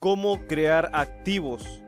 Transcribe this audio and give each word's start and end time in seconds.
¿Cómo 0.00 0.46
crear 0.46 0.90
activos? 0.92 1.82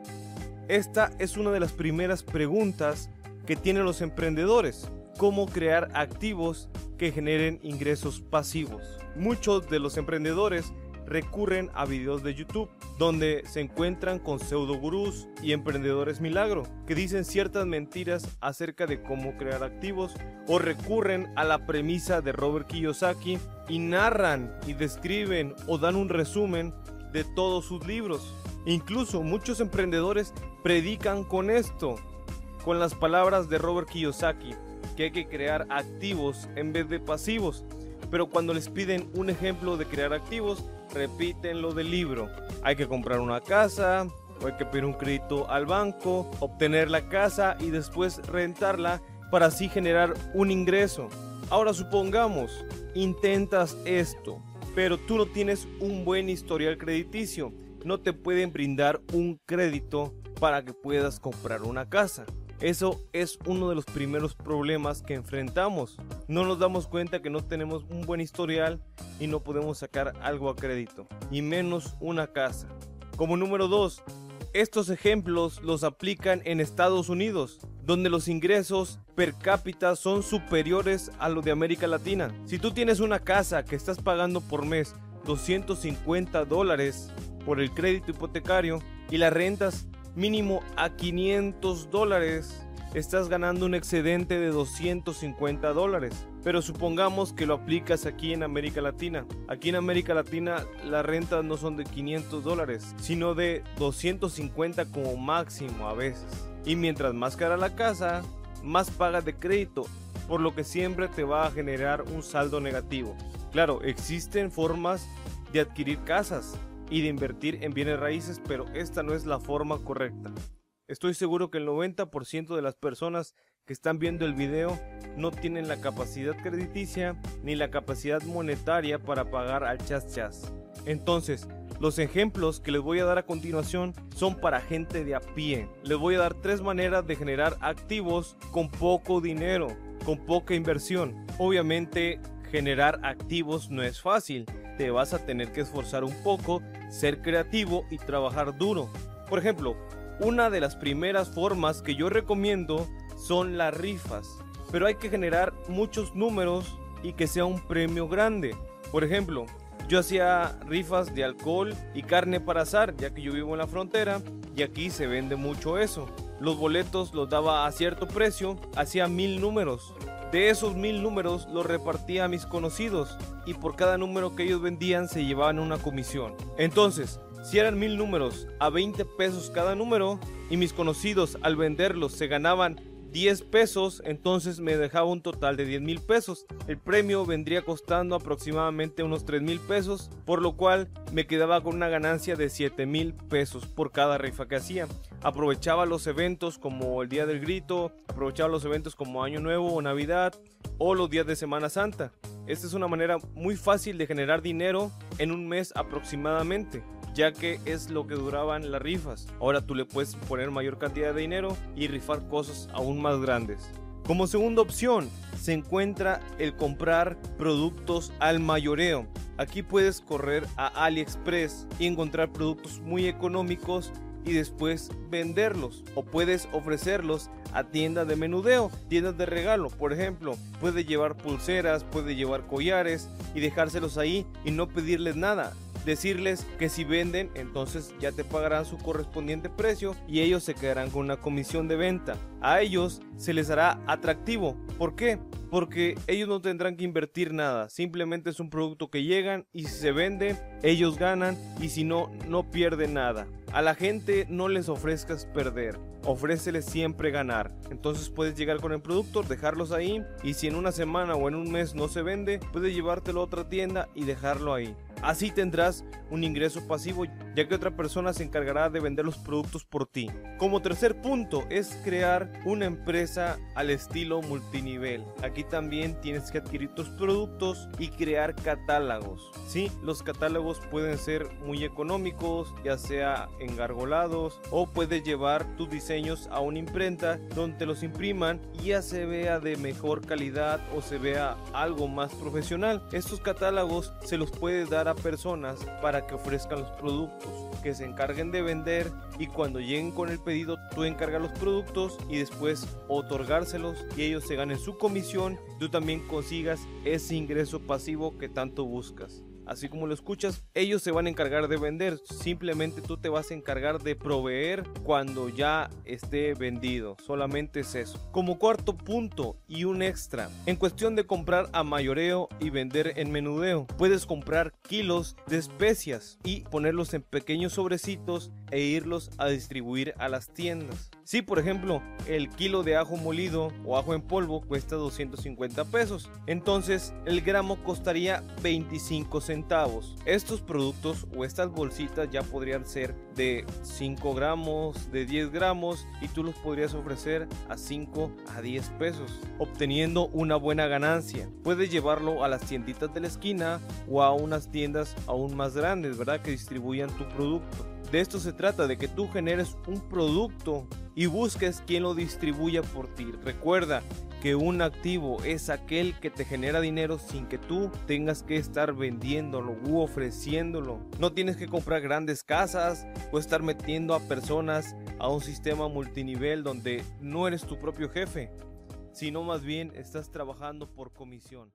Esta 0.66 1.12
es 1.20 1.36
una 1.36 1.52
de 1.52 1.60
las 1.60 1.70
primeras 1.70 2.24
preguntas 2.24 3.08
que 3.46 3.54
tienen 3.54 3.84
los 3.84 4.00
emprendedores. 4.00 4.90
¿Cómo 5.16 5.46
crear 5.46 5.92
activos 5.94 6.68
que 6.98 7.12
generen 7.12 7.60
ingresos 7.62 8.20
pasivos? 8.20 8.82
Muchos 9.14 9.70
de 9.70 9.78
los 9.78 9.96
emprendedores 9.96 10.72
recurren 11.06 11.70
a 11.72 11.84
videos 11.84 12.24
de 12.24 12.34
YouTube 12.34 12.68
donde 12.98 13.44
se 13.46 13.60
encuentran 13.60 14.18
con 14.18 14.40
pseudo 14.40 14.74
gurús 14.74 15.28
y 15.40 15.52
emprendedores 15.52 16.20
milagro 16.20 16.64
que 16.88 16.96
dicen 16.96 17.24
ciertas 17.24 17.64
mentiras 17.66 18.36
acerca 18.40 18.88
de 18.88 19.02
cómo 19.02 19.36
crear 19.36 19.62
activos 19.62 20.14
o 20.48 20.58
recurren 20.58 21.32
a 21.36 21.44
la 21.44 21.64
premisa 21.64 22.20
de 22.22 22.32
Robert 22.32 22.66
Kiyosaki 22.66 23.38
y 23.68 23.78
narran 23.78 24.52
y 24.66 24.72
describen 24.72 25.54
o 25.68 25.78
dan 25.78 25.94
un 25.94 26.08
resumen 26.08 26.74
de 27.12 27.24
todos 27.24 27.64
sus 27.64 27.86
libros. 27.86 28.34
Incluso 28.66 29.22
muchos 29.22 29.60
emprendedores 29.60 30.32
predican 30.62 31.24
con 31.24 31.50
esto, 31.50 31.96
con 32.64 32.78
las 32.78 32.94
palabras 32.94 33.48
de 33.48 33.58
Robert 33.58 33.88
Kiyosaki, 33.88 34.54
que 34.96 35.04
hay 35.04 35.10
que 35.12 35.28
crear 35.28 35.66
activos 35.70 36.48
en 36.56 36.72
vez 36.72 36.88
de 36.88 37.00
pasivos. 37.00 37.64
Pero 38.10 38.28
cuando 38.28 38.52
les 38.52 38.68
piden 38.68 39.10
un 39.14 39.30
ejemplo 39.30 39.76
de 39.76 39.86
crear 39.86 40.12
activos, 40.12 40.64
repiten 40.92 41.62
lo 41.62 41.72
del 41.72 41.90
libro. 41.90 42.28
Hay 42.62 42.76
que 42.76 42.88
comprar 42.88 43.20
una 43.20 43.40
casa, 43.40 44.06
o 44.42 44.46
hay 44.46 44.54
que 44.54 44.66
pedir 44.66 44.84
un 44.84 44.94
crédito 44.94 45.48
al 45.50 45.66
banco, 45.66 46.30
obtener 46.40 46.90
la 46.90 47.08
casa 47.08 47.56
y 47.60 47.70
después 47.70 48.18
rentarla 48.26 49.00
para 49.30 49.46
así 49.46 49.68
generar 49.68 50.14
un 50.34 50.50
ingreso. 50.50 51.08
Ahora 51.50 51.72
supongamos, 51.72 52.64
intentas 52.94 53.76
esto, 53.84 54.40
pero 54.74 54.98
tú 54.98 55.16
no 55.16 55.26
tienes 55.26 55.66
un 55.80 56.04
buen 56.04 56.28
historial 56.28 56.78
crediticio. 56.78 57.52
No 57.84 57.98
te 57.98 58.12
pueden 58.12 58.52
brindar 58.52 59.00
un 59.12 59.40
crédito 59.46 60.14
para 60.38 60.64
que 60.64 60.72
puedas 60.72 61.18
comprar 61.18 61.62
una 61.62 61.88
casa. 61.88 62.24
Eso 62.60 63.00
es 63.14 63.38
uno 63.46 63.70
de 63.70 63.74
los 63.74 63.86
primeros 63.86 64.34
problemas 64.34 65.00
que 65.00 65.14
enfrentamos. 65.14 65.96
No 66.28 66.44
nos 66.44 66.58
damos 66.58 66.86
cuenta 66.86 67.22
que 67.22 67.30
no 67.30 67.42
tenemos 67.42 67.84
un 67.88 68.02
buen 68.02 68.20
historial 68.20 68.82
y 69.18 69.28
no 69.28 69.40
podemos 69.40 69.78
sacar 69.78 70.12
algo 70.20 70.50
a 70.50 70.56
crédito, 70.56 71.06
y 71.30 71.40
menos 71.40 71.96
una 72.00 72.26
casa. 72.26 72.68
Como 73.16 73.38
número 73.38 73.66
2, 73.66 74.02
estos 74.52 74.90
ejemplos 74.90 75.62
los 75.62 75.84
aplican 75.84 76.42
en 76.44 76.60
Estados 76.60 77.08
Unidos, 77.08 77.60
donde 77.84 78.10
los 78.10 78.26
ingresos 78.26 78.98
per 79.14 79.34
cápita 79.34 79.94
son 79.94 80.22
superiores 80.22 81.12
a 81.18 81.28
los 81.28 81.44
de 81.44 81.52
América 81.52 81.86
Latina. 81.86 82.34
Si 82.46 82.58
tú 82.58 82.72
tienes 82.72 83.00
una 83.00 83.20
casa 83.20 83.64
que 83.64 83.76
estás 83.76 83.98
pagando 84.02 84.40
por 84.40 84.66
mes 84.66 84.94
250 85.24 86.44
dólares 86.46 87.12
por 87.44 87.60
el 87.60 87.70
crédito 87.72 88.10
hipotecario 88.10 88.80
y 89.10 89.18
la 89.18 89.30
rentas 89.30 89.86
mínimo 90.16 90.60
a 90.76 90.96
500 90.96 91.90
dólares, 91.90 92.66
estás 92.94 93.28
ganando 93.28 93.66
un 93.66 93.74
excedente 93.74 94.38
de 94.38 94.48
250 94.48 95.72
dólares. 95.72 96.26
Pero 96.42 96.62
supongamos 96.62 97.32
que 97.32 97.46
lo 97.46 97.54
aplicas 97.54 98.06
aquí 98.06 98.32
en 98.32 98.42
América 98.42 98.80
Latina. 98.80 99.26
Aquí 99.48 99.68
en 99.68 99.76
América 99.76 100.14
Latina 100.14 100.64
las 100.84 101.04
rentas 101.04 101.44
no 101.44 101.56
son 101.56 101.76
de 101.76 101.84
500 101.84 102.42
dólares, 102.42 102.94
sino 102.98 103.34
de 103.34 103.62
250 103.78 104.86
como 104.86 105.16
máximo 105.16 105.88
a 105.88 105.94
veces. 105.94 106.26
Y 106.64 106.76
mientras 106.76 107.14
más 107.14 107.36
cara 107.36 107.56
la 107.56 107.74
casa, 107.74 108.22
más 108.62 108.90
pagas 108.90 109.24
de 109.24 109.34
crédito, 109.34 109.86
por 110.28 110.40
lo 110.40 110.54
que 110.54 110.64
siempre 110.64 111.08
te 111.08 111.24
va 111.24 111.46
a 111.46 111.50
generar 111.50 112.02
un 112.02 112.22
saldo 112.22 112.60
negativo. 112.60 113.16
Claro, 113.52 113.82
existen 113.82 114.50
formas 114.50 115.06
de 115.52 115.60
adquirir 115.60 115.98
casas, 116.04 116.58
y 116.90 117.02
de 117.02 117.08
invertir 117.08 117.58
en 117.62 117.72
bienes 117.72 117.98
raíces, 117.98 118.42
pero 118.46 118.66
esta 118.74 119.02
no 119.02 119.14
es 119.14 119.24
la 119.24 119.38
forma 119.38 119.78
correcta. 119.78 120.30
Estoy 120.90 121.14
seguro 121.14 121.52
que 121.52 121.58
el 121.58 121.68
90% 121.68 122.56
de 122.56 122.62
las 122.62 122.74
personas 122.74 123.36
que 123.64 123.72
están 123.72 124.00
viendo 124.00 124.26
el 124.26 124.34
video 124.34 124.76
no 125.16 125.30
tienen 125.30 125.68
la 125.68 125.80
capacidad 125.80 126.36
crediticia 126.42 127.14
ni 127.44 127.54
la 127.54 127.70
capacidad 127.70 128.20
monetaria 128.22 128.98
para 128.98 129.30
pagar 129.30 129.62
al 129.62 129.78
chas 129.78 130.12
chas. 130.12 130.52
Entonces, 130.86 131.46
los 131.78 132.00
ejemplos 132.00 132.58
que 132.58 132.72
les 132.72 132.80
voy 132.80 132.98
a 132.98 133.04
dar 133.04 133.18
a 133.18 133.24
continuación 133.24 133.94
son 134.16 134.34
para 134.40 134.60
gente 134.60 135.04
de 135.04 135.14
a 135.14 135.20
pie. 135.20 135.68
Les 135.84 135.96
voy 135.96 136.16
a 136.16 136.22
dar 136.22 136.34
tres 136.34 136.60
maneras 136.60 137.06
de 137.06 137.14
generar 137.14 137.56
activos 137.60 138.36
con 138.50 138.68
poco 138.68 139.20
dinero, 139.20 139.68
con 140.04 140.18
poca 140.26 140.56
inversión. 140.56 141.24
Obviamente, 141.38 142.18
generar 142.50 142.98
activos 143.04 143.70
no 143.70 143.84
es 143.84 144.00
fácil. 144.00 144.44
Te 144.76 144.90
vas 144.90 145.14
a 145.14 145.24
tener 145.24 145.52
que 145.52 145.60
esforzar 145.60 146.02
un 146.02 146.20
poco 146.24 146.60
ser 146.88 147.22
creativo 147.22 147.86
y 147.92 147.98
trabajar 147.98 148.58
duro. 148.58 148.90
Por 149.28 149.38
ejemplo, 149.38 149.76
una 150.20 150.50
de 150.50 150.60
las 150.60 150.76
primeras 150.76 151.30
formas 151.30 151.82
que 151.82 151.94
yo 151.94 152.08
recomiendo 152.10 152.86
son 153.16 153.58
las 153.58 153.74
rifas, 153.74 154.38
pero 154.70 154.86
hay 154.86 154.96
que 154.96 155.10
generar 155.10 155.52
muchos 155.68 156.14
números 156.14 156.78
y 157.02 157.14
que 157.14 157.26
sea 157.26 157.44
un 157.44 157.60
premio 157.60 158.08
grande. 158.08 158.54
Por 158.92 159.02
ejemplo, 159.02 159.46
yo 159.88 159.98
hacía 159.98 160.58
rifas 160.66 161.14
de 161.14 161.24
alcohol 161.24 161.74
y 161.94 162.02
carne 162.02 162.38
para 162.38 162.62
azar, 162.62 162.94
ya 162.96 163.12
que 163.12 163.22
yo 163.22 163.32
vivo 163.32 163.52
en 163.52 163.58
la 163.58 163.66
frontera 163.66 164.20
y 164.54 164.62
aquí 164.62 164.90
se 164.90 165.06
vende 165.06 165.36
mucho 165.36 165.78
eso. 165.78 166.06
Los 166.40 166.56
boletos 166.58 167.12
los 167.14 167.28
daba 167.28 167.66
a 167.66 167.72
cierto 167.72 168.06
precio, 168.06 168.56
hacía 168.76 169.08
mil 169.08 169.40
números. 169.40 169.94
De 170.32 170.48
esos 170.48 170.76
mil 170.76 171.02
números 171.02 171.48
los 171.50 171.66
repartía 171.66 172.26
a 172.26 172.28
mis 172.28 172.46
conocidos 172.46 173.18
y 173.46 173.54
por 173.54 173.74
cada 173.74 173.98
número 173.98 174.36
que 174.36 174.44
ellos 174.44 174.62
vendían 174.62 175.08
se 175.08 175.24
llevaban 175.24 175.58
una 175.58 175.78
comisión. 175.78 176.34
Entonces, 176.56 177.20
si 177.42 177.58
eran 177.58 177.78
mil 177.78 177.96
números 177.96 178.46
a 178.58 178.70
20 178.70 179.04
pesos 179.04 179.50
cada 179.50 179.74
número 179.74 180.20
y 180.50 180.56
mis 180.56 180.72
conocidos 180.72 181.38
al 181.42 181.56
venderlos 181.56 182.12
se 182.12 182.26
ganaban 182.26 182.80
10 183.12 183.42
pesos, 183.42 184.02
entonces 184.04 184.60
me 184.60 184.76
dejaba 184.76 185.06
un 185.06 185.20
total 185.20 185.56
de 185.56 185.64
10 185.64 185.82
mil 185.82 186.00
pesos. 186.00 186.46
El 186.68 186.78
premio 186.78 187.26
vendría 187.26 187.62
costando 187.62 188.14
aproximadamente 188.14 189.02
unos 189.02 189.24
3 189.24 189.42
mil 189.42 189.58
pesos, 189.58 190.10
por 190.24 190.40
lo 190.40 190.56
cual 190.56 190.88
me 191.12 191.26
quedaba 191.26 191.62
con 191.62 191.74
una 191.74 191.88
ganancia 191.88 192.36
de 192.36 192.48
7 192.48 192.86
mil 192.86 193.14
pesos 193.14 193.66
por 193.66 193.90
cada 193.90 194.16
rifa 194.16 194.46
que 194.46 194.56
hacía. 194.56 194.86
Aprovechaba 195.22 195.86
los 195.86 196.06
eventos 196.06 196.58
como 196.58 197.02
el 197.02 197.08
Día 197.08 197.26
del 197.26 197.40
Grito, 197.40 197.92
aprovechaba 198.06 198.48
los 198.48 198.64
eventos 198.64 198.94
como 198.94 199.24
Año 199.24 199.40
Nuevo 199.40 199.72
o 199.72 199.82
Navidad 199.82 200.34
o 200.78 200.94
los 200.94 201.10
días 201.10 201.26
de 201.26 201.36
Semana 201.36 201.68
Santa. 201.68 202.12
Esta 202.46 202.66
es 202.66 202.74
una 202.74 202.88
manera 202.88 203.18
muy 203.34 203.56
fácil 203.56 203.98
de 203.98 204.06
generar 204.06 204.40
dinero 204.40 204.92
en 205.18 205.32
un 205.32 205.48
mes 205.48 205.72
aproximadamente 205.74 206.82
ya 207.14 207.32
que 207.32 207.60
es 207.64 207.90
lo 207.90 208.06
que 208.06 208.14
duraban 208.14 208.70
las 208.70 208.82
rifas. 208.82 209.26
Ahora 209.40 209.60
tú 209.60 209.74
le 209.74 209.84
puedes 209.84 210.14
poner 210.16 210.50
mayor 210.50 210.78
cantidad 210.78 211.14
de 211.14 211.20
dinero 211.20 211.56
y 211.76 211.88
rifar 211.88 212.26
cosas 212.28 212.68
aún 212.72 213.00
más 213.00 213.20
grandes. 213.20 213.70
Como 214.06 214.26
segunda 214.26 214.62
opción 214.62 215.08
se 215.38 215.52
encuentra 215.52 216.20
el 216.38 216.56
comprar 216.56 217.16
productos 217.38 218.12
al 218.18 218.40
mayoreo. 218.40 219.06
Aquí 219.36 219.62
puedes 219.62 220.00
correr 220.00 220.46
a 220.56 220.66
AliExpress 220.84 221.66
y 221.78 221.86
encontrar 221.86 222.32
productos 222.32 222.80
muy 222.80 223.06
económicos 223.06 223.92
y 224.24 224.32
después 224.32 224.90
venderlos 225.10 225.84
o 225.94 226.04
puedes 226.04 226.48
ofrecerlos 226.52 227.30
a 227.52 227.64
tiendas 227.64 228.06
de 228.06 228.16
menudeo, 228.16 228.70
tiendas 228.88 229.16
de 229.16 229.26
regalo, 229.26 229.70
por 229.70 229.92
ejemplo, 229.92 230.36
puedes 230.60 230.86
llevar 230.86 231.16
pulseras, 231.16 231.84
puedes 231.84 232.16
llevar 232.16 232.46
collares 232.46 233.08
y 233.34 233.40
dejárselos 233.40 233.96
ahí 233.96 234.26
y 234.44 234.50
no 234.50 234.68
pedirles 234.68 235.16
nada 235.16 235.54
decirles 235.84 236.46
que 236.58 236.68
si 236.68 236.84
venden, 236.84 237.30
entonces 237.34 237.94
ya 238.00 238.12
te 238.12 238.24
pagarán 238.24 238.64
su 238.64 238.78
correspondiente 238.78 239.48
precio 239.48 239.96
y 240.08 240.20
ellos 240.20 240.44
se 240.44 240.54
quedarán 240.54 240.90
con 240.90 241.02
una 241.02 241.16
comisión 241.18 241.68
de 241.68 241.76
venta. 241.76 242.16
A 242.40 242.60
ellos 242.60 243.00
se 243.16 243.34
les 243.34 243.50
hará 243.50 243.80
atractivo. 243.86 244.56
¿Por 244.78 244.96
qué? 244.96 245.18
Porque 245.50 245.96
ellos 246.06 246.28
no 246.28 246.40
tendrán 246.40 246.76
que 246.76 246.84
invertir 246.84 247.32
nada, 247.32 247.68
simplemente 247.68 248.30
es 248.30 248.40
un 248.40 248.50
producto 248.50 248.88
que 248.88 249.02
llegan 249.02 249.46
y 249.52 249.64
si 249.64 249.80
se 249.80 249.92
vende, 249.92 250.36
ellos 250.62 250.96
ganan 250.96 251.36
y 251.60 251.70
si 251.70 251.84
no, 251.84 252.10
no 252.28 252.50
pierden 252.50 252.94
nada. 252.94 253.26
A 253.52 253.62
la 253.62 253.74
gente 253.74 254.26
no 254.28 254.48
les 254.48 254.68
ofrezcas 254.68 255.26
perder, 255.26 255.76
ofréceles 256.04 256.64
siempre 256.64 257.10
ganar. 257.10 257.52
Entonces 257.70 258.08
puedes 258.08 258.36
llegar 258.36 258.60
con 258.60 258.72
el 258.72 258.80
producto, 258.80 259.22
dejarlos 259.22 259.72
ahí 259.72 260.04
y 260.22 260.34
si 260.34 260.46
en 260.46 260.54
una 260.54 260.70
semana 260.70 261.16
o 261.16 261.28
en 261.28 261.34
un 261.34 261.50
mes 261.50 261.74
no 261.74 261.88
se 261.88 262.02
vende, 262.02 262.38
puedes 262.52 262.72
llevártelo 262.72 263.20
a 263.20 263.24
otra 263.24 263.48
tienda 263.48 263.88
y 263.94 264.04
dejarlo 264.04 264.54
ahí. 264.54 264.76
Así 265.02 265.30
tendrás 265.30 265.84
un 266.10 266.24
ingreso 266.24 266.66
pasivo 266.66 267.04
ya 267.36 267.46
que 267.46 267.54
otra 267.54 267.76
persona 267.76 268.12
se 268.12 268.24
encargará 268.24 268.68
de 268.70 268.80
vender 268.80 269.04
los 269.04 269.16
productos 269.16 269.64
por 269.64 269.86
ti. 269.86 270.10
Como 270.38 270.62
tercer 270.62 271.00
punto 271.00 271.44
es 271.48 271.78
crear 271.84 272.32
una 272.44 272.66
empresa 272.66 273.38
al 273.54 273.70
estilo 273.70 274.20
multinivel. 274.22 275.04
Aquí 275.22 275.44
también 275.44 276.00
tienes 276.00 276.30
que 276.30 276.38
adquirir 276.38 276.74
tus 276.74 276.88
productos 276.90 277.68
y 277.78 277.88
crear 277.88 278.34
catálogos. 278.34 279.30
Sí, 279.46 279.70
los 279.82 280.02
catálogos 280.02 280.60
pueden 280.70 280.98
ser 280.98 281.30
muy 281.44 281.64
económicos, 281.64 282.52
ya 282.64 282.78
sea 282.78 283.28
engargolados 283.38 284.40
o 284.50 284.66
puedes 284.66 285.04
llevar 285.04 285.56
tus 285.56 285.70
diseños 285.70 286.28
a 286.32 286.40
una 286.40 286.58
imprenta 286.58 287.18
donde 287.34 287.66
los 287.66 287.82
impriman 287.82 288.40
y 288.54 288.68
ya 288.68 288.82
se 288.82 289.06
vea 289.06 289.40
de 289.40 289.56
mejor 289.56 290.04
calidad 290.04 290.60
o 290.76 290.82
se 290.82 290.98
vea 290.98 291.36
algo 291.52 291.88
más 291.88 292.12
profesional. 292.14 292.82
Estos 292.92 293.20
catálogos 293.20 293.92
se 294.04 294.18
los 294.18 294.30
puedes 294.30 294.68
dar 294.68 294.88
personas 294.94 295.58
para 295.82 296.06
que 296.06 296.14
ofrezcan 296.14 296.60
los 296.60 296.70
productos, 296.72 297.30
que 297.62 297.74
se 297.74 297.84
encarguen 297.84 298.30
de 298.30 298.42
vender 298.42 298.90
y 299.18 299.26
cuando 299.26 299.60
lleguen 299.60 299.92
con 299.92 300.08
el 300.08 300.18
pedido 300.18 300.56
tú 300.74 300.84
encargas 300.84 301.22
los 301.22 301.32
productos 301.32 301.98
y 302.08 302.18
después 302.18 302.66
otorgárselos 302.88 303.84
y 303.96 304.02
ellos 304.02 304.26
se 304.26 304.36
ganen 304.36 304.58
su 304.58 304.78
comisión, 304.78 305.38
tú 305.58 305.68
también 305.68 306.06
consigas 306.06 306.60
ese 306.84 307.14
ingreso 307.14 307.60
pasivo 307.60 308.18
que 308.18 308.28
tanto 308.28 308.64
buscas 308.64 309.22
así 309.50 309.68
como 309.68 309.88
lo 309.88 309.94
escuchas, 309.94 310.44
ellos 310.54 310.80
se 310.80 310.92
van 310.92 311.06
a 311.06 311.10
encargar 311.10 311.48
de 311.48 311.56
vender, 311.56 311.98
simplemente 312.04 312.80
tú 312.80 312.96
te 312.96 313.08
vas 313.08 313.30
a 313.30 313.34
encargar 313.34 313.82
de 313.82 313.96
proveer 313.96 314.62
cuando 314.84 315.28
ya 315.28 315.68
esté 315.84 316.34
vendido, 316.34 316.96
solamente 317.04 317.60
es 317.60 317.74
eso. 317.74 317.98
Como 318.12 318.38
cuarto 318.38 318.78
punto 318.78 319.36
y 319.48 319.64
un 319.64 319.82
extra, 319.82 320.30
en 320.46 320.54
cuestión 320.54 320.94
de 320.94 321.04
comprar 321.04 321.48
a 321.52 321.64
mayoreo 321.64 322.28
y 322.38 322.50
vender 322.50 322.92
en 322.96 323.10
menudeo, 323.10 323.66
puedes 323.76 324.06
comprar 324.06 324.52
kilos 324.62 325.16
de 325.26 325.38
especias 325.38 326.18
y 326.22 326.42
ponerlos 326.42 326.94
en 326.94 327.02
pequeños 327.02 327.54
sobrecitos 327.54 328.30
e 328.52 328.60
irlos 328.60 329.10
a 329.18 329.26
distribuir 329.26 329.94
a 329.98 330.08
las 330.08 330.32
tiendas. 330.32 330.90
Si 331.10 331.22
por 331.22 331.40
ejemplo 331.40 331.82
el 332.06 332.30
kilo 332.30 332.62
de 332.62 332.76
ajo 332.76 332.96
molido 332.96 333.52
o 333.64 333.76
ajo 333.76 333.94
en 333.94 334.00
polvo 334.00 334.42
cuesta 334.42 334.76
250 334.76 335.64
pesos, 335.64 336.08
entonces 336.28 336.94
el 337.04 337.20
gramo 337.20 337.64
costaría 337.64 338.22
25 338.44 339.20
centavos. 339.20 339.96
Estos 340.04 340.40
productos 340.40 341.08
o 341.16 341.24
estas 341.24 341.50
bolsitas 341.50 342.08
ya 342.12 342.22
podrían 342.22 342.64
ser 342.64 342.94
de 343.16 343.44
5 343.62 344.14
gramos, 344.14 344.92
de 344.92 345.04
10 345.04 345.32
gramos 345.32 345.84
y 346.00 346.06
tú 346.06 346.22
los 346.22 346.36
podrías 346.36 346.74
ofrecer 346.74 347.26
a 347.48 347.56
5 347.56 348.12
a 348.36 348.40
10 348.40 348.70
pesos, 348.78 349.18
obteniendo 349.40 350.06
una 350.12 350.36
buena 350.36 350.68
ganancia. 350.68 351.28
Puedes 351.42 351.72
llevarlo 351.72 352.22
a 352.22 352.28
las 352.28 352.42
tienditas 352.42 352.94
de 352.94 353.00
la 353.00 353.08
esquina 353.08 353.58
o 353.88 354.04
a 354.04 354.12
unas 354.12 354.52
tiendas 354.52 354.94
aún 355.08 355.34
más 355.34 355.56
grandes, 355.56 355.98
¿verdad? 355.98 356.22
Que 356.22 356.30
distribuyan 356.30 356.96
tu 356.96 357.08
producto. 357.08 357.66
De 357.90 357.98
esto 357.98 358.20
se 358.20 358.32
trata, 358.32 358.68
de 358.68 358.78
que 358.78 358.86
tú 358.86 359.08
generes 359.10 359.56
un 359.66 359.80
producto 359.80 360.68
y 360.94 361.06
busques 361.06 361.62
quien 361.66 361.82
lo 361.82 361.94
distribuya 361.94 362.62
por 362.62 362.88
ti. 362.88 363.06
Recuerda 363.24 363.82
que 364.20 364.34
un 364.34 364.60
activo 364.60 365.22
es 365.24 365.48
aquel 365.48 365.98
que 365.98 366.10
te 366.10 366.24
genera 366.24 366.60
dinero 366.60 366.98
sin 366.98 367.26
que 367.26 367.38
tú 367.38 367.70
tengas 367.86 368.22
que 368.22 368.36
estar 368.36 368.74
vendiéndolo 368.74 369.56
u 369.64 369.80
ofreciéndolo. 369.80 370.78
No 370.98 371.12
tienes 371.12 371.36
que 371.36 371.48
comprar 371.48 371.80
grandes 371.80 372.22
casas 372.22 372.86
o 373.12 373.18
estar 373.18 373.42
metiendo 373.42 373.94
a 373.94 374.00
personas 374.00 374.76
a 374.98 375.08
un 375.08 375.22
sistema 375.22 375.68
multinivel 375.68 376.42
donde 376.42 376.84
no 377.00 377.26
eres 377.26 377.46
tu 377.46 377.58
propio 377.58 377.88
jefe, 377.88 378.30
sino 378.92 379.22
más 379.22 379.42
bien 379.42 379.72
estás 379.74 380.10
trabajando 380.10 380.66
por 380.66 380.92
comisión. 380.92 381.50